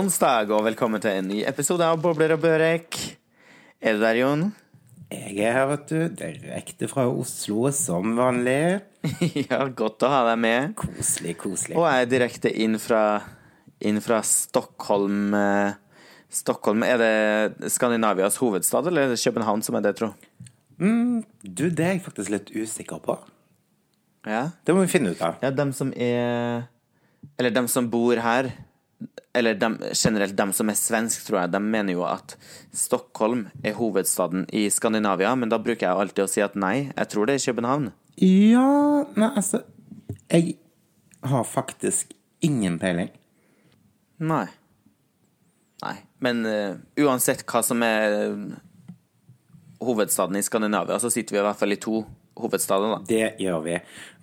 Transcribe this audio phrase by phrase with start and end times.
[0.00, 2.96] God onsdag og velkommen til en ny episode av Bobler og Børek.
[3.84, 4.44] Er du der, Jon?
[5.12, 5.98] Jeg er her, vet du.
[6.16, 8.80] Direkte fra Oslo, som vanlig.
[9.50, 10.72] ja, godt å ha deg med.
[10.80, 11.76] Koselig, koselig.
[11.76, 13.02] Og jeg er direkte inn fra,
[13.76, 15.34] inn fra Stockholm.
[15.36, 15.76] eh,
[16.32, 20.14] Stockholm, Er det Skandinavias hovedstad, eller er det København som er det, tro?
[20.80, 23.18] Du, det er jeg faktisk litt usikker på.
[24.24, 24.46] Ja.
[24.64, 25.36] Det må vi finne ut av.
[25.44, 26.64] ja, dem som er
[27.36, 28.48] Eller dem som bor her,
[29.34, 32.34] eller dem, generelt dem som er svensk, tror jeg, de mener jo at
[32.74, 37.12] Stockholm er hovedstaden i Skandinavia, men da bruker jeg alltid å si at nei, jeg
[37.12, 37.90] tror det er København.
[38.20, 38.66] Ja
[39.16, 39.62] Nei, altså
[40.28, 40.58] Jeg
[41.24, 42.12] har faktisk
[42.44, 43.10] ingen peiling.
[44.20, 44.46] Nei.
[45.84, 45.96] Nei.
[46.20, 48.42] Men uh, uansett hva som er eh,
[49.80, 52.02] hovedstaden i Skandinavia, så sitter vi i hvert fall i to
[52.42, 52.98] hovedstader, da.
[53.08, 53.76] Det gjør vi.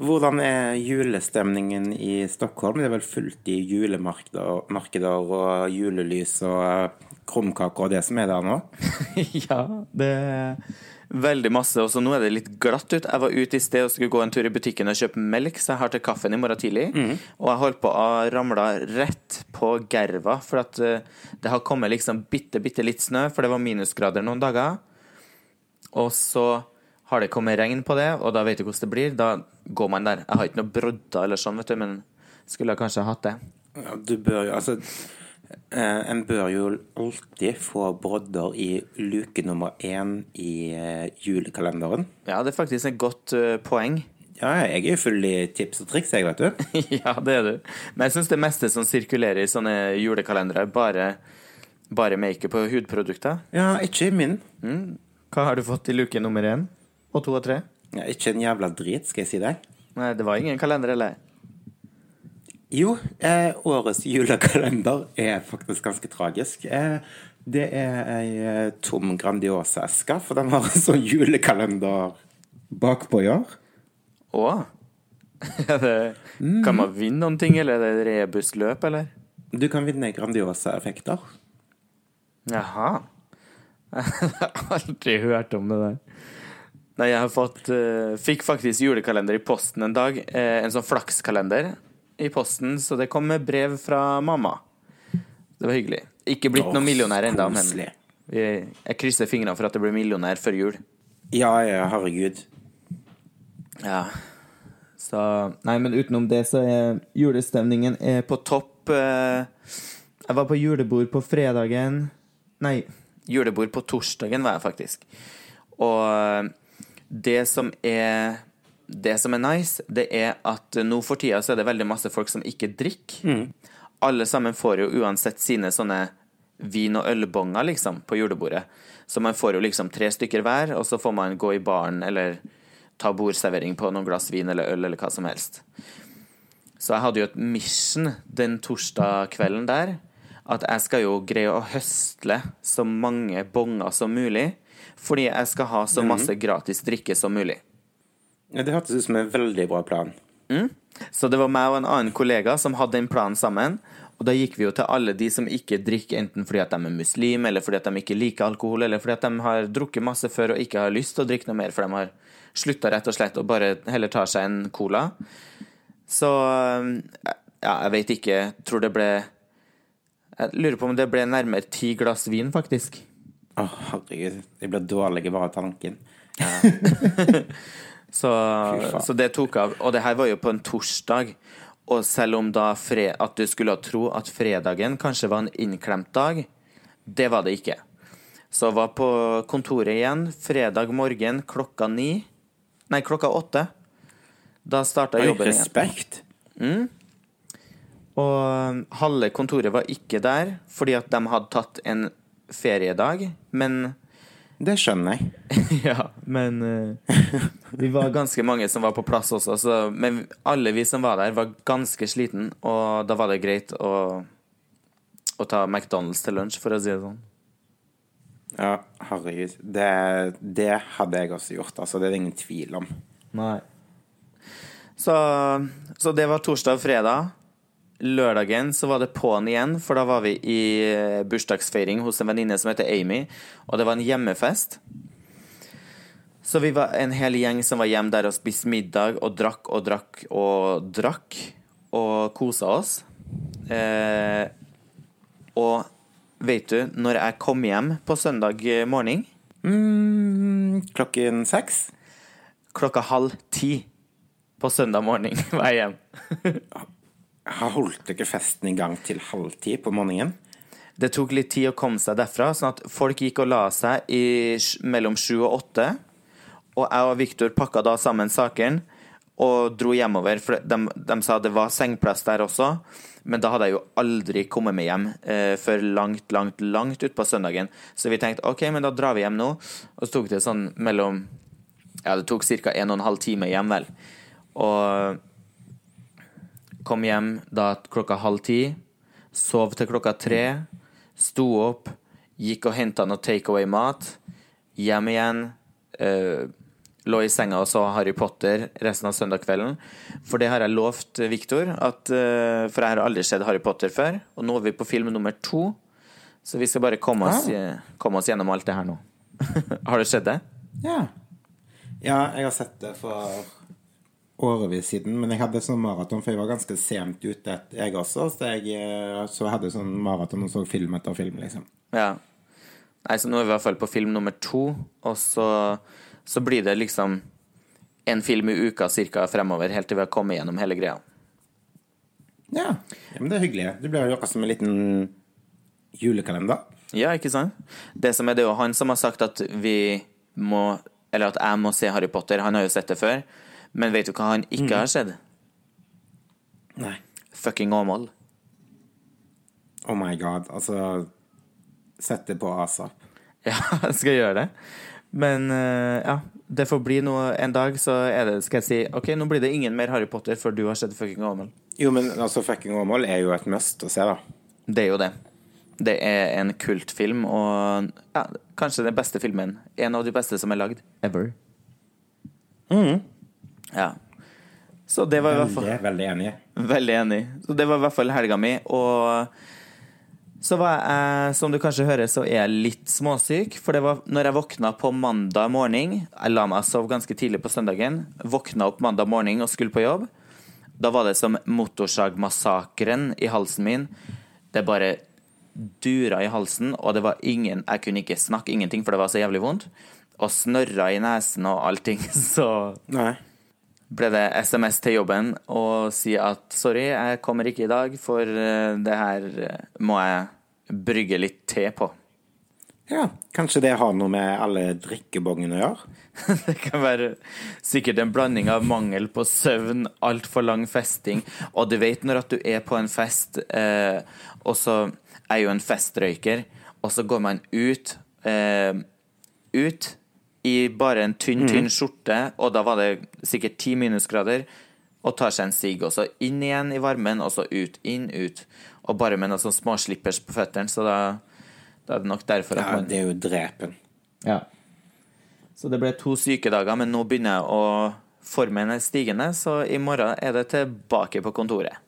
[0.04, 2.82] Hvordan er julestemningen i Stockholm?
[2.82, 8.30] Det er vel fullt i julemarkeder og julelys og eh, krumkaker og det som er
[8.32, 8.60] der nå?
[9.48, 9.64] ja,
[9.98, 10.78] det er
[11.14, 11.80] veldig masse.
[11.82, 13.08] Og så nå er det litt glatt ut.
[13.08, 15.60] Jeg var ute i sted og skulle gå en tur i butikken og kjøpe melk,
[15.62, 16.88] så jeg har til kaffen i morgen tidlig.
[17.38, 21.06] Og jeg holdt på å ramle rett på gerva, for at eh,
[21.44, 24.82] det har kommet liksom bitte, bitte litt snø, for det var minusgrader noen dager.
[25.98, 26.48] Og så
[27.08, 29.14] har det kommet regn på det, og da vet du hvordan det blir.
[29.16, 29.30] Da
[29.80, 30.26] går man der.
[30.26, 32.02] Jeg har ikke noe brodder eller sånn, vet du, men
[32.48, 33.38] skulle jeg kanskje hatt det.
[33.78, 34.74] Ja, Du bør jo Altså
[35.70, 42.08] eh, En bør jo alltid få brodder i luke nummer én i eh, julekalenderen.
[42.28, 44.02] Ja, det er faktisk et godt eh, poeng.
[44.42, 46.66] Ja, jeg er jo full i tips og triks, jeg, vet du.
[47.00, 47.54] ja, det er du.
[47.96, 51.08] Men jeg syns det meste som sirkulerer i sånne julekalendere, bare,
[51.90, 53.40] bare make på hudprodukter.
[53.56, 54.38] Ja, ikke i min.
[55.34, 56.68] Hva har du fått i luke nummer én
[57.14, 57.62] og to og tre?
[57.96, 59.64] Ja, ikke en jævla drit, skal jeg si deg.
[59.98, 61.16] Nei, det var ingen kalender, eller?
[62.74, 66.66] Jo, eh, årets julekalender er faktisk ganske tragisk.
[66.68, 67.00] Eh,
[67.48, 72.18] det er ei eh, tom Grandiosa-eske, for den har en sånn julekalender
[72.68, 73.56] bakpå i år.
[74.36, 74.50] Å?
[75.70, 76.18] Er
[76.66, 79.12] Kan man vinne noen ting, eller er det rebusløp, eller?
[79.54, 81.22] Du kan vinne Grandiosa-effekter.
[82.52, 82.90] Jaha.
[83.96, 84.04] Jeg
[84.42, 85.98] har aldri hørt om det der.
[86.98, 90.18] Nei, jeg har fått uh, Fikk faktisk julekalender i posten en dag.
[90.32, 91.76] Uh, en sånn flakskalender
[92.18, 94.56] i posten, så det kom med brev fra mamma.
[95.14, 96.02] Det var hyggelig.
[96.28, 97.94] Ikke blitt noen millionær ennå, men jeg,
[98.74, 100.80] jeg krysser fingrene for at det blir millionær før jul.
[101.34, 102.42] Ja, ja, herregud.
[103.84, 104.08] Ja.
[104.98, 105.22] Så
[105.68, 108.90] Nei, men utenom det så er julestemningen er på topp.
[108.90, 109.46] eh.
[110.28, 112.08] Jeg var på julebord på fredagen
[112.60, 112.82] Nei,
[113.30, 115.06] julebord på torsdagen var jeg faktisk.
[115.78, 116.50] Og
[117.10, 118.44] det som er
[118.88, 122.08] Det som er nice, det er at nå for tida så er det veldig masse
[122.10, 123.50] folk som ikke drikker.
[124.00, 126.06] Alle sammen får jo uansett sine sånne
[126.58, 128.64] vin- og ølbonger, liksom, på julebordet.
[129.06, 132.00] Så man får jo liksom tre stykker hver, og så får man gå i baren
[132.04, 132.40] eller
[132.98, 135.62] ta bordservering på noen glass vin eller øl eller hva som helst.
[136.80, 139.98] Så jeg hadde jo et mission den torsdag kvelden der.
[140.48, 144.54] At jeg skal jo greie å høstle så mange bonger som mulig.
[144.98, 147.60] Fordi jeg skal ha så masse gratis drikke som mulig.
[148.54, 150.14] Ja, det hørtes ut som en veldig bra plan.
[151.12, 153.78] Så det var meg og en annen kollega som hadde en plan sammen.
[154.18, 156.80] Og da gikk vi jo til alle de som ikke drikker, enten fordi at de
[156.90, 160.06] er muslim, eller fordi at de ikke liker alkohol, eller fordi at de har drukket
[160.06, 162.14] masse før og ikke har lyst til å drikke noe mer, for de har
[162.58, 165.04] slutta rett og slett og bare heller tar seg en cola.
[166.10, 166.30] Så
[167.62, 168.40] ja, jeg vet ikke.
[168.66, 169.10] Tror det ble
[170.38, 173.00] Jeg lurer på om det ble nærmere ti glass vin, faktisk.
[173.58, 174.42] Å, herregud.
[174.62, 175.98] Jeg blir dårlig bare av tanken.
[178.18, 178.30] Så,
[179.04, 179.74] så det tok av.
[179.84, 181.34] Og det her var jo på en torsdag.
[181.92, 186.10] Og selv om da fre at du skulle tro at fredagen kanskje var en innklemt
[186.16, 186.40] dag,
[187.04, 187.76] det var det ikke.
[188.50, 189.08] Så jeg var på
[189.52, 192.24] kontoret igjen fredag morgen klokka ni.
[192.92, 193.68] Nei, klokka åtte.
[194.64, 195.60] Da starta jobben igjen.
[195.60, 196.22] respekt.
[198.18, 198.38] Og
[198.72, 202.08] um, halve kontoret var ikke der fordi at de hadde tatt en
[202.54, 203.94] feriedag, men
[204.58, 205.28] Det skjønner jeg.
[205.90, 207.18] Ja, men uh,
[207.78, 209.58] vi var ganske mange som var på plass også.
[209.62, 213.76] Så, men alle vi som var der, var ganske sliten, og da var det greit
[213.78, 214.24] å,
[215.38, 217.20] å ta McDonald's til lunsj, for å si det sånn.
[218.58, 218.80] Ja,
[219.12, 219.58] herregud.
[219.62, 219.90] Det,
[220.42, 221.78] det hadde jeg også gjort.
[221.84, 222.88] Altså, det er det ingen tvil om.
[223.38, 223.60] Nei.
[224.98, 225.14] Så,
[226.02, 227.30] så det var torsdag og fredag.
[227.98, 232.30] Lørdagen så var det på'n igjen, for da var vi i eh, bursdagsfeiring hos en
[232.30, 233.24] venninne som heter Amy,
[233.66, 234.78] og det var en hjemmefest.
[236.48, 239.68] Så vi var en hel gjeng som var hjemme der og spiste middag og drakk
[239.74, 241.40] og drakk og drakk
[241.98, 242.94] og kosa oss.
[243.74, 244.46] Eh,
[245.58, 245.90] og
[246.40, 249.26] vet du når jeg kom hjem på søndag morgen?
[249.66, 251.88] Mm, klokken seks?
[252.78, 253.88] Klokka halv ti
[254.62, 256.62] på søndag morgen var jeg hjem.
[257.48, 260.34] Har holdt dere festen i gang til halv ti på morgenen?
[260.98, 264.10] Det tok litt tid å komme seg derfra, sånn at folk gikk og la seg
[264.10, 265.92] i, mellom sju og åtte.
[266.78, 268.82] Og jeg og Viktor pakka da sammen sakene
[269.38, 270.42] og dro hjemover.
[270.42, 272.72] For de, de sa det var sengeplass der også,
[273.30, 277.26] men da hadde jeg jo aldri kommet meg hjem eh, før langt, langt, langt utpå
[277.30, 277.70] søndagen.
[277.94, 279.52] Så vi tenkte OK, men da drar vi hjem nå.
[279.98, 281.26] Og så tok det sånn mellom
[282.04, 282.74] Ja, det tok ca.
[282.74, 283.88] en halv time hjem, vel.
[284.58, 285.22] Og
[286.88, 288.62] kom hjem da klokka halv ti.
[289.36, 290.44] Sov til klokka tre.
[291.18, 291.92] Sto opp,
[292.40, 294.14] gikk og henta noe takeaway-mat.
[294.80, 295.44] Hjem igjen.
[296.00, 296.48] eh,
[297.08, 299.78] lå i senga og så Harry Potter resten av søndagskvelden.
[300.28, 303.90] For det har jeg lovt Viktor, at, eh, for jeg har aldri sett Harry Potter
[303.90, 304.20] før.
[304.38, 305.72] Og nå er vi på film nummer to,
[306.44, 307.48] så vi skal bare komme oss,
[307.98, 308.98] komme oss gjennom alt det her nå.
[309.90, 310.40] har du sett det?
[310.84, 311.08] Ja.
[312.04, 313.42] Ja, jeg har sett det for
[314.38, 318.28] årevis siden, men jeg hadde sånn maraton, for jeg var ganske sent ute, jeg også,
[318.34, 321.66] så jeg eh, så hadde sånn maraton og så film etter film, liksom.
[321.96, 322.12] Ja.
[323.08, 325.48] Nei, så nå er vi i hvert fall på film nummer to, og så,
[326.28, 327.18] så blir det liksom
[328.08, 331.00] en film i uka cirka fremover, helt til vi har kommet gjennom hele greia.
[332.54, 332.78] Ja.
[333.12, 333.72] ja, men det er hyggelig.
[333.82, 334.76] Det blir jo akkurat som en liten
[336.00, 336.62] julekalender.
[336.96, 337.58] Ja, ikke sant?
[337.98, 340.06] Det som er det er jo han som har sagt at vi
[340.38, 340.78] må
[341.12, 342.44] Eller at jeg må se Harry Potter.
[342.44, 343.22] Han har jo sett det før.
[343.78, 345.14] Men vet du hva han ikke har sett?
[346.82, 346.96] Nei.
[347.38, 348.08] Fucking Åmål.
[349.88, 350.50] Oh my god.
[350.50, 351.08] Altså
[352.00, 352.94] Sett det på asap.
[353.48, 354.48] Ja, jeg skal gjøre det.
[355.16, 356.18] Men uh, ja,
[356.52, 359.40] det får bli noe en dag, så er det, skal jeg si OK, nå blir
[359.40, 361.54] det ingen mer Harry Potter før du har sett fucking Åmål.
[361.80, 364.18] Jo, men altså, fucking Åmål er jo et must å se, da.
[364.68, 365.12] Det er jo det.
[365.80, 368.26] Det er en kultfilm, og ja,
[368.60, 369.56] kanskje den beste filmen.
[369.80, 370.84] En av de beste som er lagd.
[371.06, 371.32] Ever.
[373.78, 373.92] Ja.
[374.88, 376.34] Så det var i hvert fall Veldig, veldig enig.
[376.56, 377.22] Veldig enig.
[377.46, 379.34] Så det var i hvert fall helga mi, og
[380.48, 383.58] så var jeg, som du kanskje hører, så er jeg litt småsyk.
[383.60, 387.42] For det var når jeg våkna på mandag morgen Jeg la meg sove ganske tidlig
[387.44, 388.06] på søndagen.
[388.22, 390.06] Våkna opp mandag morgen og skulle på jobb.
[390.78, 393.88] Da var det som motorsagmassakren i halsen min.
[394.54, 394.96] Det bare
[395.82, 399.10] dura i halsen, og det var ingen Jeg kunne ikke snakke ingenting, for det var
[399.10, 399.66] så jævlig vondt.
[400.22, 402.00] Og snørra i nesen og allting,
[402.34, 403.16] så Nei.
[403.88, 408.24] Ble det SMS til jobben og si at sorry, jeg kommer ikke i dag, for
[408.24, 411.88] eh, det her eh, må jeg brygge litt te på.
[412.88, 415.96] Ja, kanskje det har noe med alle drikkebongene å gjøre?
[416.48, 417.10] Det kan være
[417.66, 422.32] sikkert en blanding av mangel på søvn, altfor lang festing, og du vet når at
[422.32, 424.00] du er på en fest, eh,
[424.48, 424.78] og så
[425.28, 426.46] er jo en festrøyker,
[426.82, 428.80] og så går man ut, eh,
[429.54, 429.92] ut
[430.48, 432.90] i bare en tynn, tynn skjorte, og da var det
[433.28, 434.48] sikkert ti minusgrader,
[435.08, 438.10] og tar seg en sigg, og så inn igjen i varmen, og så ut, inn,
[438.12, 438.44] ut,
[438.88, 440.98] og bare med noen sånne små slippers på føttene, så da,
[441.88, 443.78] da er det nok derfor at Ja, det er jo drepen.
[444.26, 444.42] ja.
[445.58, 447.62] Så det ble to sykedager, men nå begynner jeg å
[448.28, 451.80] formen er stigende, så i morgen er det tilbake på kontoret.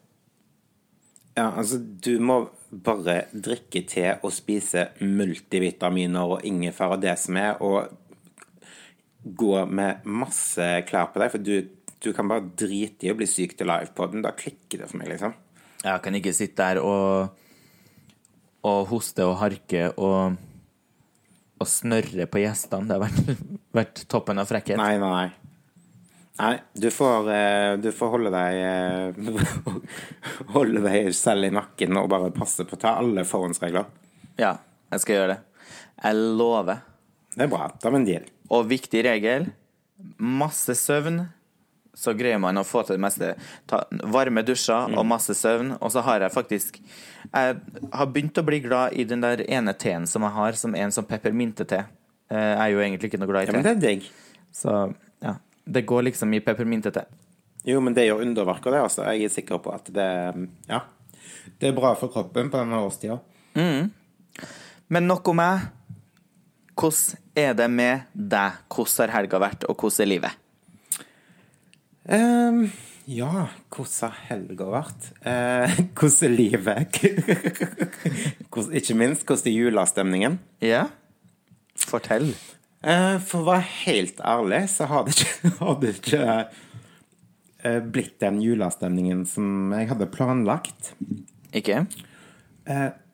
[1.38, 7.38] Ja, altså, du må bare drikke te og spise multivitaminer og ingefær og det som
[7.39, 7.94] er, og
[9.24, 11.56] gå med masse klær på deg, for du,
[12.00, 14.24] du kan bare drite i å bli syk til livepoden.
[14.26, 15.36] Da klikker det for meg, liksom.
[15.84, 17.36] Jeg kan ikke sitte der og,
[18.68, 20.40] og hoste og harke og,
[21.60, 22.90] og snørre på gjestene.
[22.90, 23.46] Det har vært,
[23.82, 24.80] vært toppen av frekkhet.
[24.80, 25.30] Nei, nei, nei.
[26.40, 29.74] Nei, du får, eh, du får holde deg eh,
[30.56, 33.90] Holde deg selv i nakken og bare passe på å ta alle forhåndsregler.
[34.40, 34.54] Ja,
[34.94, 35.66] jeg skal gjøre det.
[36.00, 36.80] Jeg lover.
[37.36, 37.68] Det er bra.
[37.76, 38.30] Da er vi en deal.
[38.50, 39.50] Og viktig regel
[40.18, 41.25] masse søvn,
[42.00, 43.34] så greier man å få til det meste.
[43.68, 45.74] Ta varme dusjer og masse søvn.
[45.82, 46.77] Og så har jeg faktisk
[47.34, 47.58] Jeg
[47.91, 50.86] har begynt å bli glad i den der ene teen som jeg har, som er
[50.88, 51.82] en sånn peppermyntete.
[52.32, 53.51] Eh, Jeg er jo egentlig ikke noe glad i te.
[53.51, 54.08] Ja, men det er digg.
[54.56, 54.77] Så
[55.22, 55.36] ja.
[55.65, 57.03] Det går liksom i peppermyntete.
[57.68, 59.03] Jo, men det gjør underverker, det, altså.
[59.12, 60.08] Jeg er sikker på at det
[60.70, 60.79] Ja.
[61.60, 63.20] Det er bra for kroppen på denne årstida.
[64.89, 65.68] Men nok om meg.
[66.80, 68.60] Hvordan er det med deg?
[68.72, 70.36] Hvordan har helga vært, og hvordan er livet?
[72.10, 72.62] Um,
[73.10, 75.10] ja, hvordan har helga vært?
[75.26, 77.02] Uh, hvordan er livet?
[78.52, 80.38] hvordan, ikke minst, hvordan er julestemningen?
[80.64, 80.86] Ja?
[81.84, 82.32] Fortell.
[82.80, 86.22] Uh, for å være helt ærlig, så har det ikke, har det ikke
[87.66, 90.94] uh, blitt den julestemningen som jeg hadde planlagt.
[91.52, 91.84] Ikke?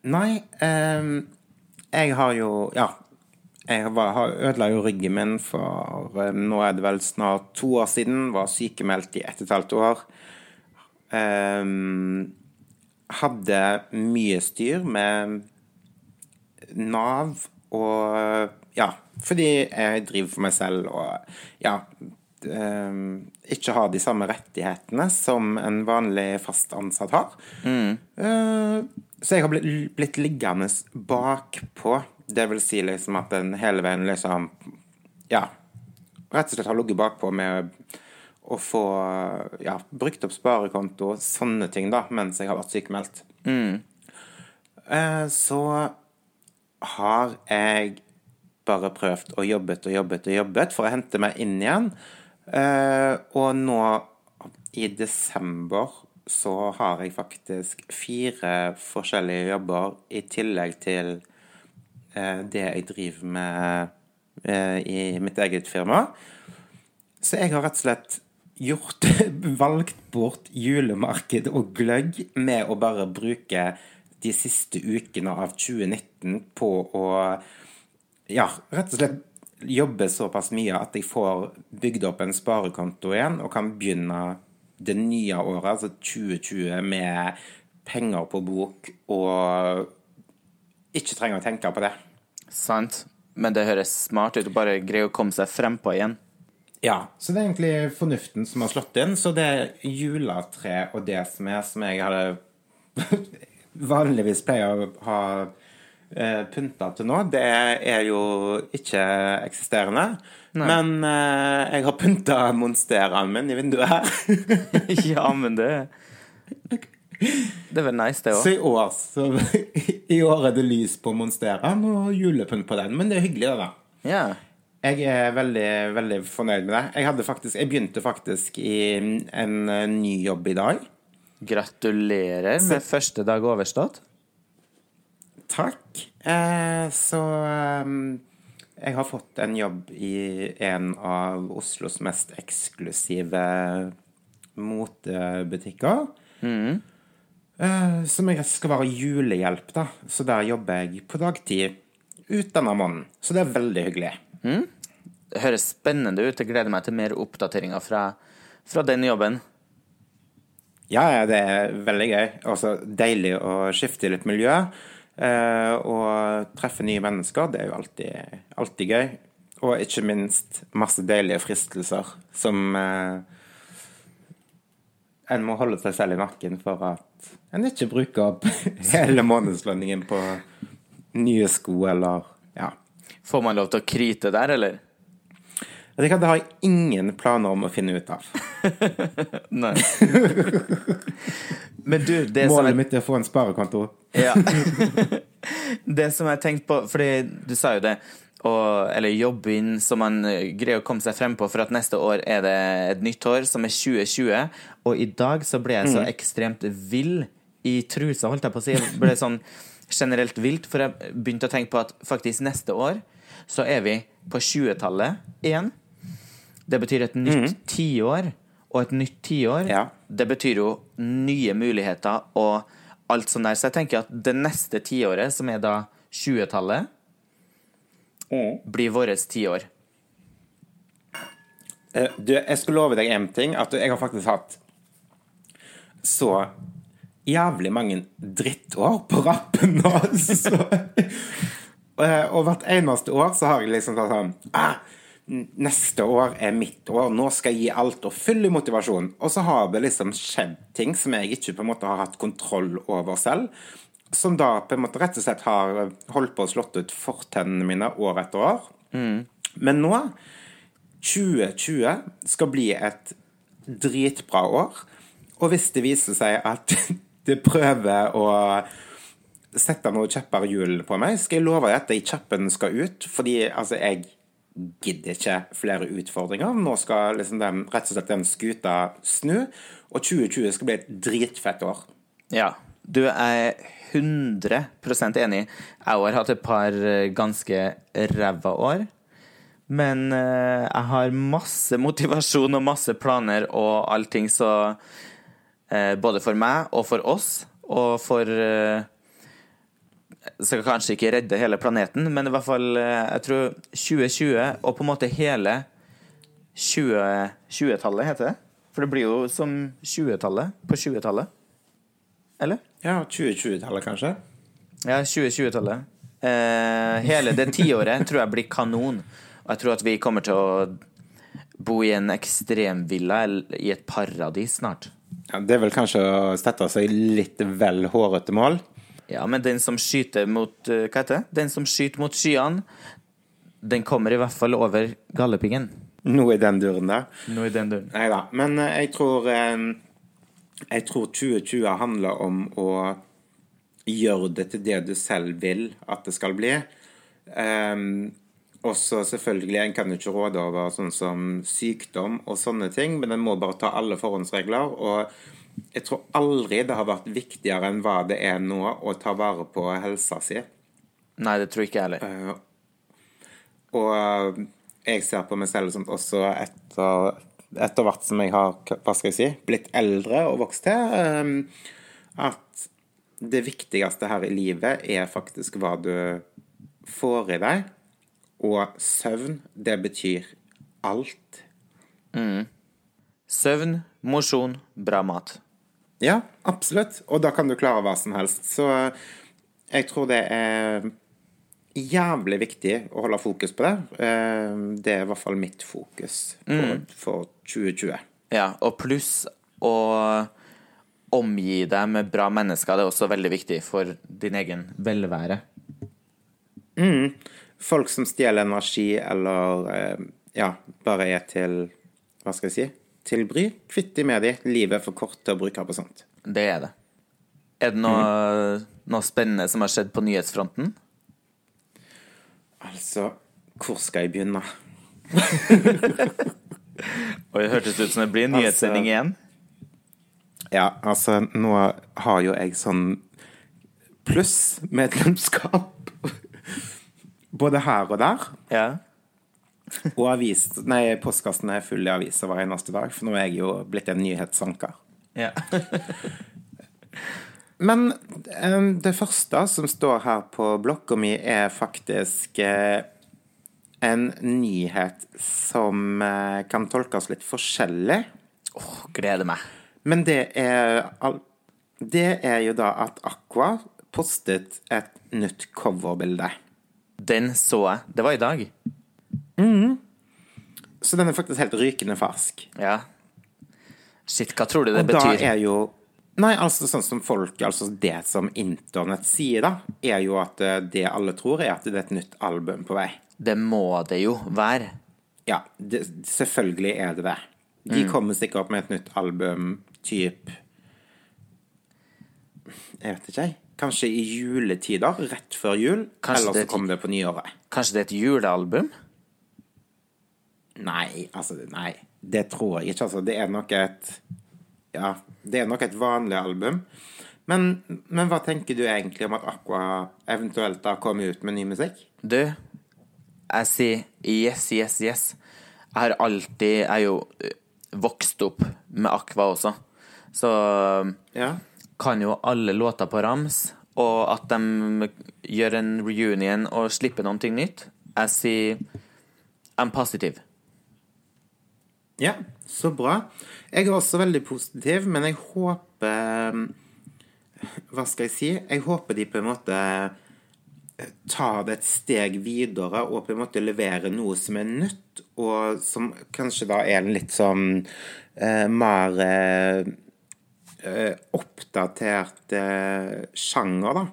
[0.05, 0.29] Nei,
[1.95, 2.91] jeg har jo Ja.
[3.65, 7.71] Jeg var, har ødela jo ryggen min for eh, nå er det vel snart to
[7.81, 8.29] år siden.
[8.35, 10.03] Var sykemeldt i ett og et halvt år.
[11.15, 12.33] Um,
[13.21, 13.61] hadde
[13.93, 15.41] mye styr med
[16.75, 18.89] Nav og Ja,
[19.23, 21.29] fordi jeg driver for meg selv og
[21.63, 21.77] ja
[22.49, 27.35] um, ikke har de samme rettighetene som en vanlig fast ansatt har.
[27.63, 28.79] Eh,
[29.25, 31.97] så jeg har blitt, blitt liggende bakpå.
[32.27, 34.49] Det vil si liksom at en hele veien liksom
[35.31, 35.47] Ja,
[36.29, 37.71] rett og slett har ligget bakpå med
[38.45, 38.83] å få
[39.65, 43.23] ja, brukt opp sparekonto, sånne ting, da, mens jeg har vært sykemeldt.
[44.85, 45.61] Eh, så
[46.85, 47.95] har jeg
[48.65, 51.89] bare prøvd og jobbet og jobbet og jobbet for å hente meg inn igjen.
[52.45, 53.81] Eh, og nå
[54.77, 61.11] i desember så har jeg faktisk fire forskjellige jobber i tillegg til
[62.17, 63.93] eh, det jeg driver med
[64.43, 66.07] eh, i mitt eget firma.
[67.21, 68.19] Så jeg har rett og slett
[68.57, 69.05] gjort
[69.63, 73.67] valgt bort julemarked og gløgg med å bare bruke
[74.25, 77.05] de siste ukene av 2019 på å
[78.31, 79.21] ja, rett og slett
[79.65, 81.51] jobbe såpass mye at jeg får
[81.81, 84.21] bygd opp en sparekonto igjen og kan begynne
[84.85, 87.41] det nye året, altså 2020, med
[87.85, 89.85] penger på bok og
[90.95, 91.91] ikke trenger å tenke på det.
[92.49, 93.03] Sant.
[93.35, 96.15] Men det høres smart ut å bare greie å komme seg frempå igjen.
[96.85, 99.15] Ja, så det er egentlig fornuften som har slått inn.
[99.19, 103.01] Så det juletreet og det som er som jeg hadde
[103.93, 105.21] vanligvis pleier å ha
[106.53, 108.19] pynta til nå, det er jo
[108.75, 109.03] ikke
[109.45, 110.05] eksisterende.
[110.55, 114.11] Men eh, jeg har pynta monsteraen min i vinduet her.
[115.11, 115.71] ja, men det
[117.19, 119.25] Det er vel nice, det så i år så
[120.11, 122.95] I år er det lys på monsteraen og julepynt på den.
[122.95, 123.69] Men det er hyggelig, det, da.
[124.07, 124.25] Ja.
[124.85, 126.83] Jeg er veldig, veldig fornøyd med det.
[127.01, 130.83] Jeg, faktisk, jeg begynte faktisk i en eh, ny jobb i dag.
[131.45, 133.99] Gratulerer med første dag overstått.
[135.51, 136.01] Takk.
[136.25, 137.93] Eh, så eh,
[138.75, 143.45] jeg har fått en jobb i en av Oslos mest eksklusive
[144.55, 146.05] motebutikker.
[147.55, 149.87] Eh, som jeg skal være julehjelp, da.
[150.11, 151.81] Så der jobber jeg på dagtid
[152.27, 153.05] ut denne måneden.
[153.21, 154.13] Så det er veldig hyggelig.
[155.31, 156.39] Det høres spennende ut.
[156.39, 158.07] Jeg gleder meg til mer oppdateringer fra,
[158.67, 159.39] fra den jobben.
[160.91, 162.27] Ja, ja, det er veldig gøy.
[162.51, 164.53] Også deilig å skifte litt miljø.
[165.15, 167.47] Eh, og treffe nye mennesker.
[167.51, 169.07] Det er jo alltid, alltid gøy.
[169.63, 173.19] Og ikke minst masse deilige fristelser som eh,
[175.31, 178.47] en må holde seg selv i nakken for at en ikke bruker opp
[178.93, 180.19] hele månedslønningen på
[181.15, 182.73] nye sko eller ja.
[183.25, 184.81] Får man lov til å krite der, eller?
[185.95, 188.25] Det det har jeg ingen planer om å finne ut av.
[189.63, 189.73] Nei.
[191.85, 193.85] Men du, det som Målet jeg, mitt er å få en sparekonto.
[194.17, 194.33] ja.
[195.99, 197.09] det som jeg tenkte på Fordi
[197.45, 197.95] du sa jo det
[198.45, 201.71] og, Eller jobbe inn som man eh, greier å komme seg frem på, for at
[201.73, 202.57] neste år er det
[202.91, 204.59] et nytt år, som er 2020.
[204.85, 206.61] Og i dag så ble jeg så ekstremt
[206.91, 207.23] vill
[207.65, 208.75] i trusa, holdt jeg på å si.
[208.77, 209.39] Jeg ble sånn
[209.89, 213.01] generelt vilt, for jeg begynte å tenke på at faktisk neste år
[213.49, 213.95] så er vi
[214.29, 215.71] på 20-tallet igjen.
[216.69, 218.29] Det betyr et nytt tiår.
[218.75, 219.87] Og et nytt tiår, Ja.
[220.07, 220.69] Det betyr jo
[221.01, 222.67] nye muligheter og
[223.11, 223.57] alt sånt der.
[223.57, 225.75] Så jeg tenker at det neste tiåret, som er da
[226.13, 226.91] 20-tallet,
[228.65, 229.67] blir vårt tiår.
[231.93, 234.57] Eh, Du, jeg skulle love deg en ting, at jeg har faktisk hatt
[236.05, 236.47] så
[237.25, 239.93] jævlig mange drittår på rappen nå.
[240.17, 240.59] Så,
[241.95, 244.81] Eh, og hvert eneste år så har jeg liksom sånn ah,
[245.25, 249.07] Neste år er mitt år, nå skal jeg gi alt og full motivasjon.
[249.17, 252.19] Og så har det liksom skjedd ting som jeg ikke på en måte har hatt
[252.21, 253.49] kontroll over selv.
[254.13, 257.65] Som da på en måte rett og slett har holdt på å slått ut fortennene
[257.65, 258.67] mine år etter år.
[259.55, 259.95] Men nå
[261.05, 263.15] 2020 skal bli et
[263.65, 264.83] dritbra år.
[265.41, 266.75] Og hvis det viser seg at
[267.27, 268.27] det prøver å
[269.55, 272.77] sette noen kjepper i hjulene på meg, skal jeg love deg at de kjeppene skal
[272.77, 273.09] ut.
[273.09, 274.05] Fordi altså, jeg
[274.83, 276.55] gidder ikke flere utfordringer.
[276.55, 279.47] Nå skal liksom den, rett og slett den skuta snu.
[279.91, 281.83] Og 2020 skal bli et dritfett år.
[282.33, 282.53] Ja.
[282.85, 283.55] Du er
[283.95, 285.45] 100% enig.
[285.45, 287.61] Jeg har hatt et par eh, ganske
[288.13, 288.85] ræva år.
[289.67, 294.75] Men eh, jeg har masse motivasjon og masse planer og allting, så
[295.71, 298.29] eh, Både for meg og for oss og for
[300.41, 304.75] Skal kanskje ikke redde hele planeten, men i hvert fall eh, jeg tror 2020 og
[304.75, 305.59] på en måte hele
[306.55, 306.97] 20
[307.51, 308.35] 20-tallet, heter det?
[308.75, 309.51] For det blir jo som
[309.85, 311.29] 20-tallet på 20-tallet.
[312.43, 312.59] Eller?
[312.83, 314.15] Ja, 2020-tallet, kanskje?
[314.83, 315.85] Ja, 2020-tallet.
[316.25, 318.99] Eh, hele det tiåret tror jeg blir kanon.
[319.45, 320.67] Og jeg tror at vi kommer til å
[321.55, 324.89] bo i en ekstremvilla eller i et paradis snart.
[325.31, 328.59] Ja, det er vel kanskje å sette seg litt vel hårete mål?
[329.11, 331.37] Ja, men den som skyter mot eh, Hva heter det?
[331.41, 332.63] Den som skyter mot skyene,
[333.65, 335.69] den kommer i hvert fall over gallepingen.
[336.05, 337.07] Noe i den duren der.
[337.33, 337.89] Noe i den duren.
[337.93, 338.25] Nei da.
[338.37, 339.65] Men eh, jeg tror eh,
[340.69, 342.69] Jeg tror 2020 handler om å
[343.85, 346.55] gjøre det til det du selv vil at det skal bli.
[347.35, 348.13] Um,
[348.65, 353.13] også selvfølgelig, En kan jo ikke råde over sånn som sykdom og sånne ting, men
[353.13, 354.73] en må bare ta alle forhåndsregler.
[354.73, 355.11] Og
[355.75, 359.43] jeg tror aldri det har vært viktigere enn hva det er nå, å ta vare
[359.51, 360.39] på helsa si.
[361.19, 362.05] Nei, det tror jeg ikke jeg heller.
[362.05, 363.33] Uh,
[363.75, 364.45] og uh,
[364.87, 367.19] jeg ser på meg selv som også etter,
[367.67, 371.35] etter hvert som jeg har hva skal jeg si, blitt eldre og vokst til, um,
[372.23, 372.67] at
[373.19, 375.91] det viktigste her i livet er faktisk hva du
[376.87, 377.69] får i deg.
[378.45, 380.27] Og søvn, det betyr
[380.85, 381.39] alt.
[383.31, 385.39] Søvn, mosjon, bra mat.
[386.03, 387.01] Ja, absolutt.
[387.07, 388.43] Og da kan du klare hva som helst.
[388.51, 388.65] Så
[389.71, 390.89] jeg tror det er
[391.75, 393.73] jævlig viktig å holde fokus på det.
[393.99, 397.95] Eh, Det er i hvert fall mitt fokus for, for 2020.
[398.35, 399.25] Ja, og pluss
[399.63, 399.73] å
[401.15, 402.75] omgi deg med bra mennesker.
[402.75, 405.39] Det er også veldig viktig for din egen velvære.
[407.65, 410.01] Folk som stjeler energi eller eh,
[410.35, 410.49] ja,
[410.83, 411.53] bare er til
[412.25, 412.65] Hva skal jeg si?
[413.05, 413.49] Til bry.
[413.69, 414.33] Kvitt de med de.
[414.49, 416.05] Livet er for kort til å bruke på sånt.
[416.25, 416.71] Det er det.
[417.61, 420.73] Er det noe, noe spennende som har skjedd på nyhetsfronten?
[422.65, 423.11] Altså,
[423.61, 424.41] hvor skal jeg begynne?
[427.31, 429.13] Og det hørtes ut som det blir en nyhetssending igjen.
[430.53, 432.97] Ja, altså, nå har jo jeg sånn
[434.05, 435.91] pluss-medlemskap.
[437.41, 438.27] Både her og der.
[438.53, 438.67] Ja.
[439.95, 443.39] Og avis, nei, postkassen er full av aviser hver eneste dag, for nå er jeg
[443.41, 444.77] jo blitt en nyhetsanker.
[445.17, 445.33] ja.
[447.57, 447.93] Men
[448.27, 452.83] eh, det første som står her på blokka mi, er faktisk eh,
[453.85, 458.01] en nyhet som eh, kan tolkes litt forskjellig.
[458.59, 459.43] Åh, gleder meg.
[459.85, 460.89] Men det er
[461.79, 463.57] Det er jo da at Aqua
[463.95, 466.29] postet et nytt coverbilde.
[466.99, 467.95] Den så jeg.
[467.95, 468.45] Det var i dag.
[470.85, 472.45] Så den er faktisk helt rykende fersk.
[472.61, 472.79] Ja.
[474.05, 475.23] Shit, hva tror du det Og da betyr?
[475.25, 475.55] er jo
[476.21, 479.49] Nei, altså sånn som folk Altså det som internett sier, da,
[479.83, 482.77] er jo at eh, det alle tror, er at det er et nytt album på
[482.77, 482.87] vei.
[483.17, 484.69] Det må det jo være.
[485.27, 487.17] Ja, det, selvfølgelig er det det.
[487.73, 490.29] De kommer sikkert med et nytt album typ
[492.79, 493.35] Jeg vet ikke, jeg.
[493.57, 495.85] Kanskje i juletider, rett før jul.
[496.03, 497.35] Kanskje eller så er kommer det på nyåret.
[497.55, 498.69] Kanskje det er et julealbum?
[500.63, 502.85] Nei, altså Nei, det tror jeg ikke.
[502.87, 503.89] Altså, det er nok et
[504.75, 506.61] Ja, det er nok et vanlig album.
[507.27, 509.61] Men, men hva tenker du egentlig om at Aqua
[510.13, 511.79] eventuelt da kommer ut med ny musikk?
[512.05, 512.19] Du,
[513.33, 515.05] jeg sier yes, yes, yes.
[515.73, 517.33] Jeg har alltid Jeg er jo eh,
[517.75, 519.53] vokst opp med Aqua også,
[520.15, 520.29] så
[521.15, 521.33] Ja.
[521.79, 524.87] kan jo alle låter på rams, og at de
[525.27, 527.65] gjør en reunion og slipper noe nytt.
[527.97, 528.57] Jeg sier
[529.59, 530.21] I'm positive.
[532.01, 532.13] Ja,
[532.45, 532.97] så bra.
[533.51, 536.41] Jeg er også veldig positiv, men jeg håper
[537.71, 538.31] Hva skal jeg si?
[538.35, 539.59] Jeg håper de på en måte
[541.07, 545.61] tar det et steg videre og på en måte leverer noe som er nytt, og
[545.63, 549.69] som kanskje da er en litt sånn eh, mer eh,
[550.67, 553.85] eh, oppdatert eh, sjanger, da.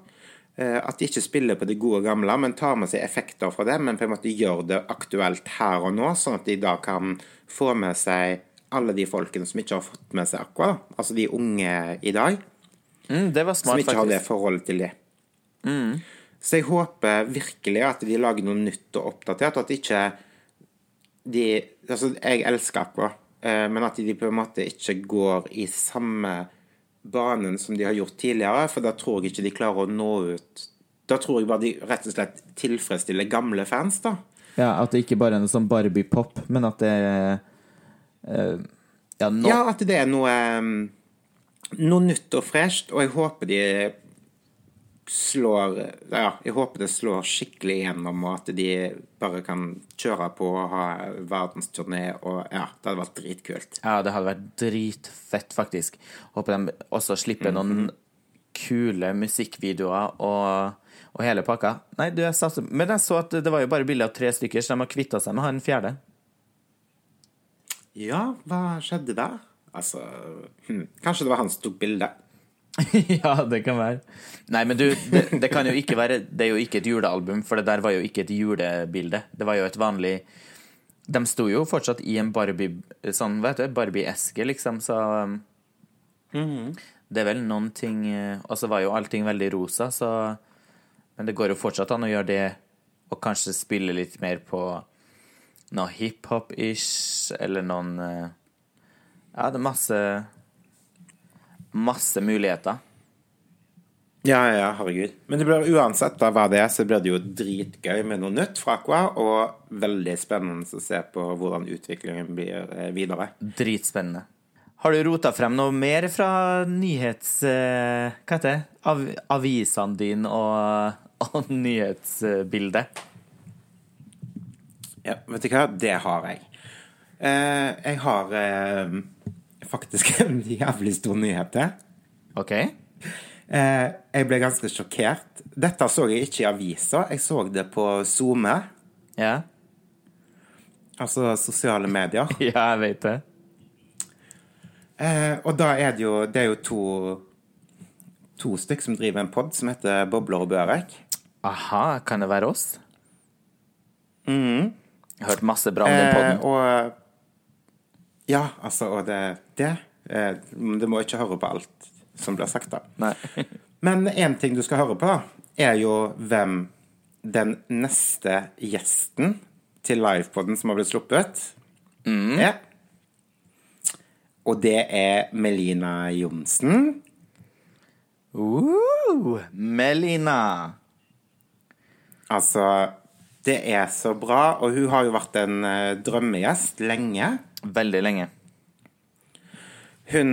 [0.59, 3.69] Eh, At de ikke spiller på det gode gamle, men tar med seg effekter fra
[3.69, 6.75] det, men på en måte gjør det aktuelt her og nå, sånn at de da
[6.83, 7.15] kan
[7.53, 8.41] få med seg
[8.73, 10.97] alle de folkene som ikke har fått med seg Aqua, da.
[10.97, 12.41] altså de unge i dag,
[13.11, 14.91] Mm, det var som smart, ikke har det forholdet til det.
[16.41, 20.03] Så jeg håper virkelig at de lager noe nytt og oppdatert, og at ikke
[21.33, 21.47] de
[21.83, 23.09] Altså, jeg elsker Aqua,
[23.43, 26.47] eh, men at de på en måte ikke går i samme
[27.03, 30.13] banen som de har gjort tidligere, for da tror jeg ikke de klarer å nå
[30.39, 30.69] ut
[31.11, 34.15] Da tror jeg bare de rett og slett tilfredsstiller gamle fans, da.
[34.59, 37.39] Ja, At det ikke bare er noe sånn Barbie-pop, men at det er
[38.29, 38.59] uh,
[39.21, 40.75] Ja, no Ja, at det er noe um,
[41.81, 43.61] noe nytt og fresht, og jeg håper de
[45.13, 45.79] slår
[46.13, 48.69] Ja, jeg håper det slår skikkelig igjennom, og at de
[49.23, 49.65] bare kan
[50.01, 50.85] kjøre på og ha
[51.29, 53.81] verdensturné, og ja, det hadde vært dritkult.
[53.83, 55.99] Ja, det hadde vært dritfett, faktisk.
[56.37, 57.91] Håper de også slipper noen
[58.57, 60.79] kule musikkvideoer og,
[61.13, 61.77] og hele pakka.
[61.99, 64.31] Nei, du, jeg satser Men jeg så at det var jo bare bilde av tre
[64.33, 65.97] stykker, så de har kvitta seg med han fjerde.
[67.99, 69.29] Ja, hva skjedde da?
[69.77, 70.01] Altså
[70.69, 72.21] hm, Kanskje det var han som tok bildet?
[73.21, 73.99] ja, det kan være.
[74.53, 77.43] Nei, men du, det, det, kan jo ikke være Det er jo ikke et julealbum,
[77.45, 79.21] for det der var jo ikke et julebilde.
[79.37, 80.15] Det var jo et vanlig
[81.05, 82.81] De sto jo fortsatt i en Barbie
[83.13, 84.97] Sånn, vet du, Barbie-eske, liksom, så
[85.29, 85.43] um,
[86.33, 86.73] -hmm.
[87.13, 90.09] Det er vel noen ting eh, Og så var jo allting veldig rosa, så
[91.17, 92.45] Men det går jo fortsatt an å gjøre det,
[93.13, 94.63] og kanskje spille litt mer på
[95.77, 98.31] noe hiphop-ish, eller noen eh,
[99.33, 100.01] Ja, det er masse
[101.73, 102.83] Masse muligheter.
[104.23, 105.15] Ja, ja, herregud.
[105.27, 108.31] Men det blir uansett da hva det er, så blir det jo dritgøy med noe
[108.31, 113.33] nytt fra Aqua, og veldig spennende å se på hvordan utviklingen blir eh, videre.
[113.41, 114.27] Dritspennende.
[114.83, 117.37] Har du rota frem noe mer fra nyhets...
[117.47, 118.63] eh, Hva heter det?
[118.91, 119.03] Av,
[119.37, 120.97] avisene dine og,
[121.29, 123.03] og nyhetsbildet?
[125.07, 125.65] Ja, vet du hva?
[125.71, 126.41] Det har jeg.
[127.23, 128.99] Eh, jeg har eh,
[129.71, 131.73] faktisk en jævlig stor nyhet til.
[132.43, 132.53] OK?
[132.59, 133.87] Eh,
[134.19, 135.45] jeg ble ganske sjokkert.
[135.55, 138.59] Dette så jeg ikke i avisa, jeg så det på SoMe,
[139.21, 139.43] Ja?
[141.03, 142.27] altså sosiale medier.
[142.51, 143.19] Ja, jeg vet det.
[145.03, 146.83] Eh, og da er det jo Det er jo to
[148.43, 150.93] To stykk som driver en pod som heter Bobler og Børek.
[151.47, 152.79] Aha, kan det være oss?
[154.27, 154.73] Jeg
[155.21, 156.39] har hørt masse bra om den Eh, podden.
[156.43, 156.93] og
[158.31, 159.77] Ja, altså, og det Det
[160.11, 161.69] eh, Du må ikke høre på alt
[162.17, 162.79] som blir sagt, da.
[162.99, 163.15] Nei.
[163.83, 165.21] Men én ting du skal høre på,
[165.59, 166.69] er jo hvem
[167.25, 169.39] den neste gjesten
[169.83, 171.41] til livepoden som har blitt sluppet,
[172.07, 172.59] er.
[174.49, 177.03] Og det er Melina Johnsen.
[178.35, 180.73] Uh, Melina.
[182.33, 182.65] Altså,
[183.45, 187.29] det er så bra, og hun har jo vært en eh, drømmegjest lenge.
[187.63, 188.29] Veldig lenge.
[190.13, 190.33] Hun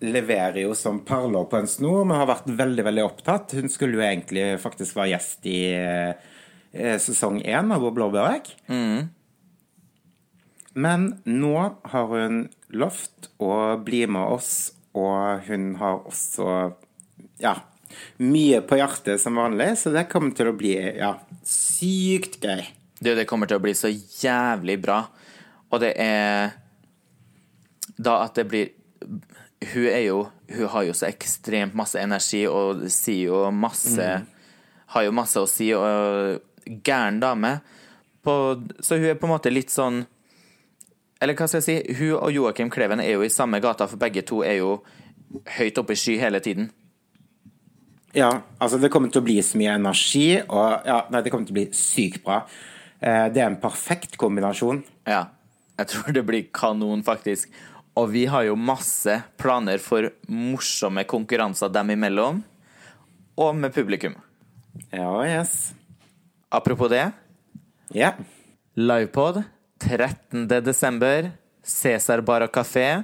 [0.00, 3.54] leverer jo som perler på en snor, men har vært veldig veldig opptatt.
[3.60, 8.50] Hun skulle jo egentlig faktisk være gjest i eh, sesong én av Vår blåbærek.
[10.80, 11.54] Men nå
[11.92, 16.72] har hun lovt og bli med oss, og hun har også
[17.40, 17.54] ja,
[18.22, 21.14] mye på hjertet som vanlig, så det kommer til å bli ja,
[21.46, 22.64] sykt gøy.
[23.00, 25.02] Det, det kommer til å bli så jævlig bra.
[25.70, 26.50] Og det er
[27.94, 28.72] Da at det blir
[29.70, 30.16] Hun er jo
[30.50, 34.08] Hun har jo så ekstremt masse energi og sier jo masse
[34.90, 36.40] Har jo masse å si og
[36.84, 37.60] gæren dame.
[38.20, 38.32] På,
[38.82, 40.02] så hun er på en måte litt sånn
[41.20, 41.96] Eller hva skal jeg si?
[41.98, 44.78] Hun og Joakim Kleven er jo i samme gata, for begge to er jo
[45.58, 46.70] høyt oppe i sky hele tiden.
[48.16, 51.46] Ja, altså det kommer til å bli så mye energi, og ja, nei, det kommer
[51.46, 52.40] til å bli sykt bra.
[52.98, 54.80] Eh, det er en perfekt kombinasjon.
[55.06, 55.26] Ja,
[55.78, 57.52] jeg tror det blir kanon, faktisk.
[58.00, 62.42] Og vi har jo masse planer for morsomme konkurranser dem imellom,
[63.40, 64.16] og med publikum.
[64.90, 65.72] Ja, yes.
[66.50, 67.12] Apropos det,
[67.94, 68.12] Ja.
[68.76, 69.44] livepod
[69.80, 70.46] 13.
[70.64, 71.30] desember,
[71.64, 73.02] Cæsar Bar og Kafé,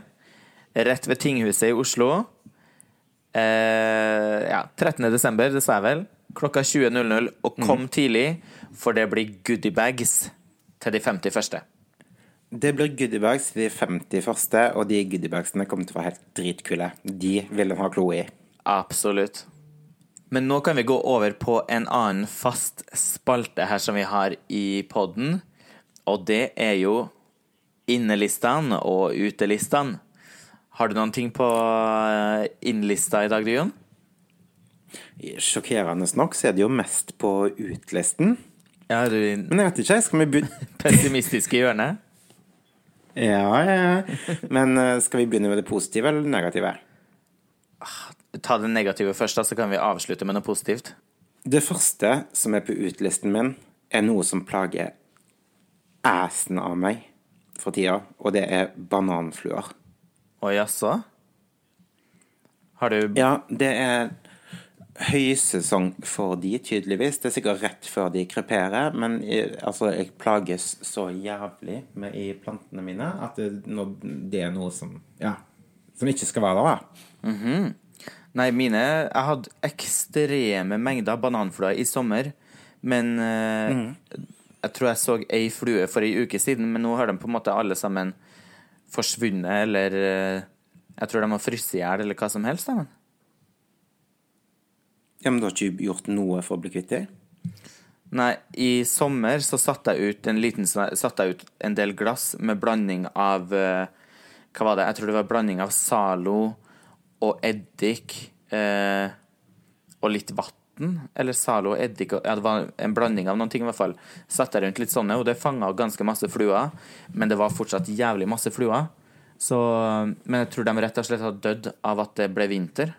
[0.76, 2.10] rett ved Tinghuset i Oslo.
[3.36, 5.08] Eh, ja, 13.
[5.12, 6.04] desember, det sa jeg vel.
[6.36, 8.42] Klokka 20.00, og kom tidlig,
[8.76, 10.28] for det blir goodiebags
[10.84, 11.62] til de 50 første.
[12.52, 16.24] Det blir goodiebags til de 50 første, og de goodiebagsene kommer til å være helt
[16.36, 16.92] dritkule.
[17.02, 18.22] De vil en ha klo i.
[18.68, 19.46] Absolutt.
[20.30, 24.34] Men nå kan vi gå over på en annen fast spalte her som vi har
[24.52, 25.40] i podden,
[26.06, 27.08] og det er jo
[27.90, 30.00] innelistene og utelistene.
[30.76, 33.70] Har du noen ting på eh, innlista i dag, Jon?
[35.40, 38.36] Sjokkerende nok så er det jo mest på utlisten.
[38.86, 42.02] Ja, du Men jeg vet ikke, skal vi begynne pessimistiske hjørnet?
[43.16, 44.36] Ja, ja, ja.
[44.52, 46.74] Men eh, skal vi begynne med det positive eller det negative?
[48.44, 50.92] Ta det negative først, da, så kan vi avslutte med noe positivt.
[51.46, 53.54] Det første som er på utlisten min,
[53.88, 54.92] er noe som plager
[56.06, 57.02] assen av meg
[57.58, 59.72] for tida, og det er bananfluer.
[60.44, 60.94] Å jaså?
[62.80, 64.10] Har du Ja, det er
[65.10, 67.18] høysesong for de, tydeligvis.
[67.20, 72.16] Det er sikkert rett før de kreperer, men jeg, altså, jeg plages så jævlig med
[72.16, 73.50] i plantene mine at det,
[74.32, 75.34] det er noe som Ja.
[75.96, 76.80] som ikke skal være der,
[77.24, 77.72] da.
[78.36, 82.32] Nei, mine Jeg hadde ekstreme mengder bananfluer i sommer,
[82.84, 83.94] men eh,
[84.66, 87.28] Jeg tror jeg så ei flue for ei uke siden, men nå har de på
[87.30, 88.12] en måte alle sammen
[88.90, 90.44] forsvunnet, eller eh,
[90.96, 92.70] Jeg tror de har fryst i hjel, eller hva som helst.
[92.72, 92.86] Men.
[95.20, 97.06] Ja, men du har ikke gjort noe for å bli kvitt dem?
[98.16, 102.36] Nei, i sommer så satte jeg ut en liten Satte jeg ut en del glass
[102.38, 103.88] med blanding av eh,
[104.54, 104.86] Hva var det?
[104.86, 106.38] Jeg tror det var blanding av Zalo
[107.26, 108.14] og eddik
[108.52, 109.08] eh,
[110.04, 110.52] og litt vann.
[110.78, 113.96] Eller Zalo og eddik Ja, det var en blanding av noen ting, i hvert fall.
[114.28, 116.70] Satte jeg rundt litt sånne, og det fanga ganske masse fluer.
[117.14, 118.90] Men det var fortsatt jævlig masse fluer.
[119.38, 119.58] Så,
[120.24, 122.94] men jeg tror de rett og slett har dødd av at det ble vinter.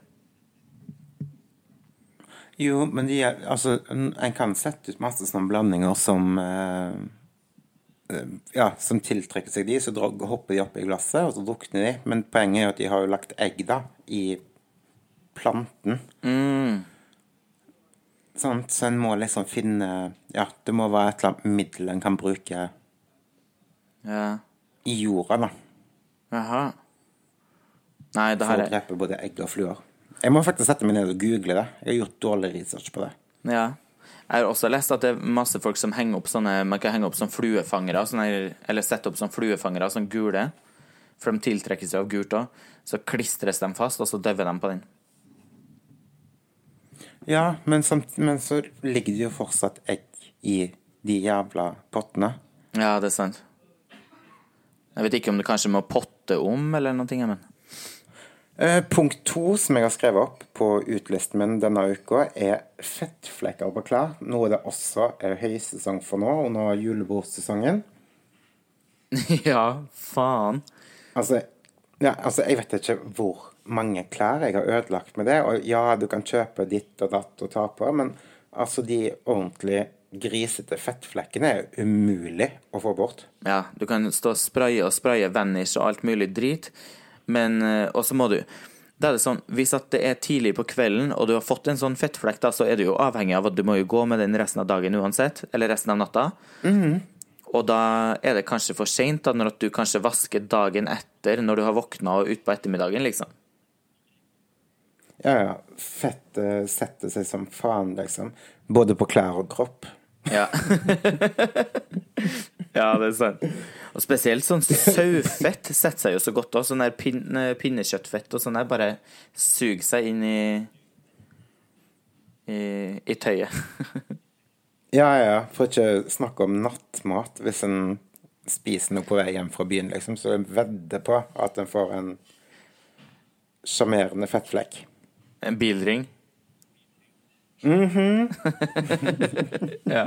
[2.58, 6.96] Jo, men de er, altså, en kan sette ut masse sånne blandinger som eh,
[8.10, 11.86] eh, Ja, som tiltrekker seg de, så hopper de opp i glasset, og så drukner
[11.86, 11.96] de.
[12.10, 14.40] Men poenget er jo at de har jo lagt egg, da, i
[15.38, 16.00] planten.
[18.38, 19.88] Sånn, så en må liksom finne
[20.36, 22.70] Ja, det må være et eller annet middel en kan bruke
[24.06, 24.38] Ja.
[24.86, 25.50] i jorda, da.
[26.32, 26.74] Jaha.
[28.16, 29.82] Nei, det For å drepe både egg og fluer.
[30.24, 31.66] Jeg må faktisk sette meg ned og google det.
[31.84, 33.12] Jeg har gjort dårlig research på det.
[33.52, 33.66] Ja.
[34.28, 36.92] Jeg har også lest at det er masse folk som henger opp sånne Man kan
[36.92, 40.52] henge opp som fluefangere, sånne, eller sette opp sånne fluefangere, sånn gule.
[41.18, 42.48] For de tiltrekker seg av gult òg.
[42.88, 44.84] Så klistres de fast, og så dauer de på den.
[47.28, 50.06] Ja, men, samt, men så ligger det jo fortsatt egg
[50.48, 50.62] i
[51.08, 52.34] de jævla pottene.
[52.78, 53.42] Ja, det er sant.
[54.98, 57.44] Jeg vet ikke om det kanskje må potte om, eller noe, men
[58.60, 63.70] Eh, punkt to som jeg har skrevet opp på utlisten min denne uka, er fettflekker
[63.76, 64.16] på klær.
[64.26, 67.84] Noe det også er høysesong for nå, under julebordsesongen.
[69.46, 70.64] Ja, faen.
[71.14, 71.44] Altså,
[72.02, 75.38] ja, altså, jeg vet ikke hvor mange klær jeg har ødelagt med det.
[75.44, 78.14] Og ja, du kan kjøpe ditt og datt og ta på, men
[78.52, 83.26] altså, de ordentlig grisete fettflekkene er umulig å få bort.
[83.46, 86.72] Ja, du kan stå og spraye og spraye Vanish og alt mulig drit,
[87.28, 88.38] men eh, Og så må du
[88.96, 91.78] Da er det sånn, Hvis det er tidlig på kvelden, og du har fått en
[91.78, 94.24] sånn fettflekk, da, så er du jo avhengig av at du må jo gå med
[94.24, 96.24] den resten av dagen uansett, eller resten av natta.
[97.54, 101.64] Og da er det kanskje for seint, når du kanskje vasker dagen etter, når du
[101.68, 103.30] har våkna og utpå ettermiddagen, liksom.
[105.26, 105.54] Ja, ja.
[105.82, 108.34] Fettet setter seg som faen, liksom.
[108.68, 109.88] Både på klær og kropp.
[110.28, 110.46] Ja.
[112.78, 113.46] ja, det er sant.
[113.96, 116.68] Og spesielt sånn sauefett setter seg jo så godt òg.
[116.68, 117.24] Sånn der pin
[117.62, 118.90] pinnekjøttfett og sånn der bare
[119.34, 120.40] suger seg inn i
[122.48, 122.62] i,
[123.04, 123.52] i tøyet.
[124.96, 125.40] Ja, ja, ja.
[125.52, 127.42] For ikke snakke om nattmat.
[127.44, 127.98] Hvis en
[128.48, 131.92] spiser noe på vei hjem fra byen, liksom, så jeg vedder på at en får
[131.98, 132.08] en
[133.68, 134.80] sjarmerende fettflekk.
[135.42, 136.08] En bilring.
[137.62, 138.30] Mhm.
[139.96, 140.06] ja.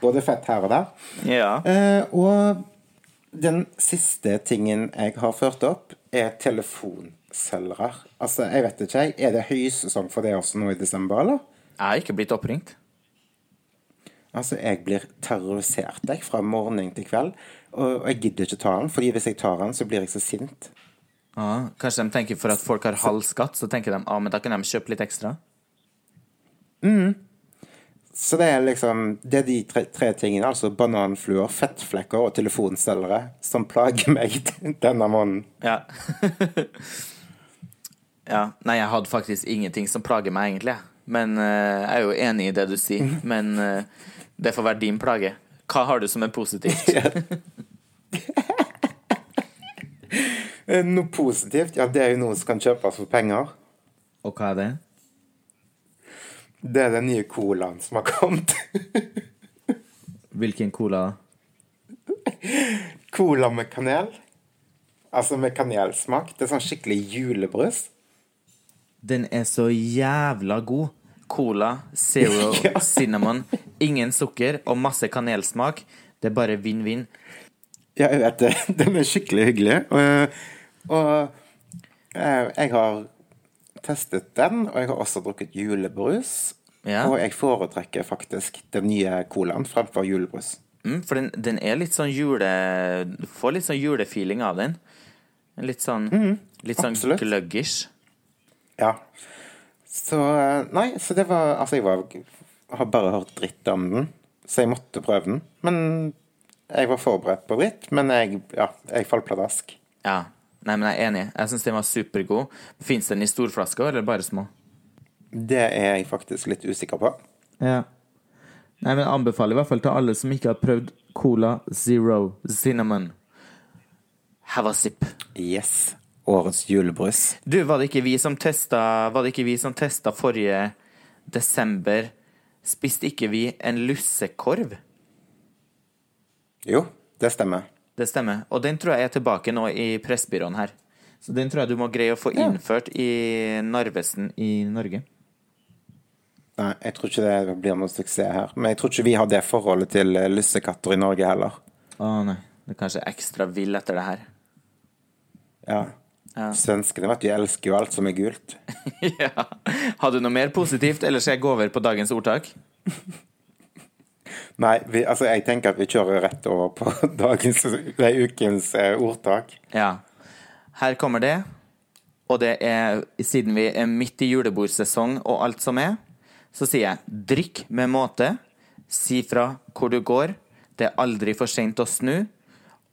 [0.00, 0.86] Både fett her og der.
[1.26, 1.50] ja.
[1.66, 2.62] Eh, og
[3.34, 7.90] den siste tingen jeg har ført opp, er telefonselgere.
[8.22, 9.14] Altså, jeg vet ikke, jeg.
[9.18, 11.40] Er det høysesong for det også nå i desember, eller?
[11.74, 12.76] Jeg har ikke blitt oppringt.
[14.34, 17.32] Altså, jeg blir terrorisert jeg, fra morgen til kveld.
[17.74, 20.22] Og jeg gidder ikke ta den, fordi hvis jeg tar den, så blir jeg så
[20.22, 20.70] sint.
[21.34, 21.50] Ja,
[21.82, 24.38] kanskje de tenker for at folk har halv skatt, så tenker de ah, men da
[24.42, 25.34] kan de kjøpe litt ekstra.
[28.14, 33.22] Så det er liksom Det er de tre, tre tingene, altså bananfluer, fettflekker og telefonselgere,
[33.42, 34.36] som plager meg
[34.84, 35.44] denne måneden.
[35.64, 35.80] Ja.
[38.34, 38.44] ja.
[38.62, 40.76] Nei, jeg hadde faktisk ingenting som plager meg, egentlig.
[41.04, 43.18] Men uh, jeg er jo enig i det du sier.
[43.26, 43.82] Men uh,
[44.36, 45.34] det får være din plage.
[45.66, 46.94] Hva har du som er positivt?
[50.66, 53.52] Eh, Noe positivt, ja, det er jo noe som kan kjøpes for penger.
[54.24, 54.70] Og hva er det?
[56.64, 58.54] Det er den nye colaen som har kommet.
[60.40, 61.02] Hvilken cola?
[63.12, 64.08] Cola med kanel.
[65.14, 66.32] Altså med kanelsmak.
[66.34, 67.84] Det er sånn skikkelig julebrus.
[69.04, 70.88] Den er så jævla god.
[71.28, 72.50] Cola, zero
[72.84, 73.40] cinnamon,
[73.82, 75.80] ingen sukker og masse kanelsmak.
[76.20, 77.06] Det er bare vinn-vinn.
[77.98, 78.50] Ja, jeg vet det.
[78.80, 79.78] Den er skikkelig hyggelig.
[79.94, 80.36] Og,
[80.88, 81.32] og
[82.14, 83.04] eh, jeg har
[83.84, 86.54] testet den, og jeg har også drukket julebrus.
[86.84, 87.06] Ja.
[87.08, 90.58] Og jeg foretrekker faktisk den nye colaen fremfor julebrus.
[90.84, 92.48] Mm, for den, den er litt sånn jule...
[93.08, 94.76] Du får litt sånn julefeeling av den.
[95.64, 96.10] Litt sånn,
[96.66, 97.86] litt sånn gluggish.
[98.80, 98.96] Ja.
[99.86, 102.02] Så eh, Nei, så det var Altså, jeg var,
[102.74, 104.08] har bare hørt dritt om den,
[104.44, 105.40] så jeg måtte prøve den.
[105.64, 105.78] Men
[106.66, 109.76] jeg var forberedt på dritt, men jeg, ja, jeg falt pladask.
[110.04, 110.24] Ja.
[110.64, 111.24] Nei, men jeg er enig.
[111.34, 112.60] Jeg syns den var supergod.
[112.80, 114.46] Fins den i storflasker eller bare små?
[115.34, 117.10] Det er jeg faktisk litt usikker på.
[117.60, 117.82] Ja.
[118.84, 122.36] Nei, men jeg anbefaler i hvert fall til alle som ikke har prøvd Cola Zero
[122.48, 123.10] Cinnamon.
[124.54, 125.04] Have a sip.
[125.36, 125.94] Yes.
[126.24, 127.36] Årets julebrus.
[127.44, 130.70] Du, var det ikke vi som testa Var det ikke vi som testa forrige
[131.28, 132.08] desember?
[132.64, 134.78] Spiste ikke vi en lussekorv?
[136.64, 136.86] Jo,
[137.20, 137.68] det stemmer.
[137.96, 138.44] Det stemmer.
[138.50, 140.72] Og den tror jeg er tilbake nå i Pressbyråen her.
[141.22, 142.48] Så den tror jeg du må greie å få Ja.
[142.48, 145.02] innført i Narvesen i Norge.
[146.58, 148.52] Nei, jeg tror ikke det blir noen suksess her.
[148.56, 151.56] Men jeg tror ikke vi har det forholdet til eh, lussekatter i Norge heller.
[151.98, 152.36] Å nei.
[152.64, 154.20] Det er kanskje ekstra vill etter det her.
[155.68, 155.80] Ja.
[156.34, 156.48] Ja.
[156.52, 158.56] Svenskene vet du, elsker jo alt som er gult.
[159.20, 159.30] ja.
[160.00, 162.50] Har du noe mer positivt, eller skal jeg gå over på dagens ordtak?
[164.62, 166.92] Nei, vi, altså jeg tenker at vi kjører rett over på
[167.24, 167.64] dagens,
[167.98, 169.56] nei, ukens eh, ordtak.
[169.74, 169.96] Ja.
[170.80, 171.36] Her kommer det.
[172.30, 175.98] Og det er, siden vi er midt i julebordsesong og alt som er,
[176.54, 178.36] så sier jeg drikk med måte,
[178.88, 180.32] si fra hvor du går,
[180.78, 182.24] det er aldri for sent å snu,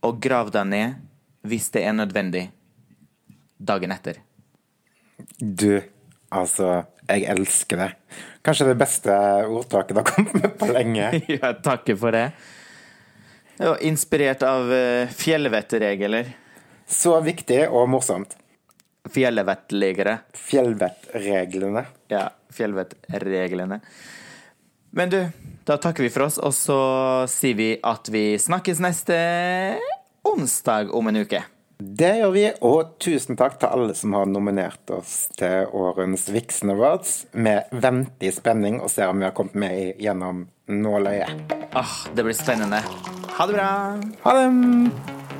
[0.01, 0.99] og grav deg ned
[1.47, 2.49] hvis det er nødvendig.
[3.61, 4.19] Dagen etter.
[5.37, 5.81] Du,
[6.33, 7.89] altså, jeg elsker det.
[8.45, 11.09] Kanskje det beste ordtaket det har kommet med på lenge.
[11.37, 12.27] Ja, takker for det.
[13.61, 16.31] Og inspirert av uh, fjellvettregler.
[16.89, 18.33] Så viktig og morsomt.
[19.11, 20.17] Fjellvettlegere.
[20.37, 21.85] Fjellvettreglene.
[22.11, 23.79] Ja, fjellvettreglene.
[24.91, 25.19] Men du,
[25.65, 26.81] da takker vi for oss, og så
[27.31, 29.17] sier vi at vi snakkes neste
[30.27, 31.41] onsdag om en uke.
[31.81, 36.69] Det gjør vi, og tusen takk til alle som har nominert oss til årens Vixen
[36.75, 37.23] Awards.
[37.33, 41.55] Vi venter i spenning og ser om vi har kommet med i- gjennom nåløyet.
[41.73, 42.83] Ah, det blir spennende.
[43.37, 43.71] Ha det bra!
[44.23, 45.30] Ha det!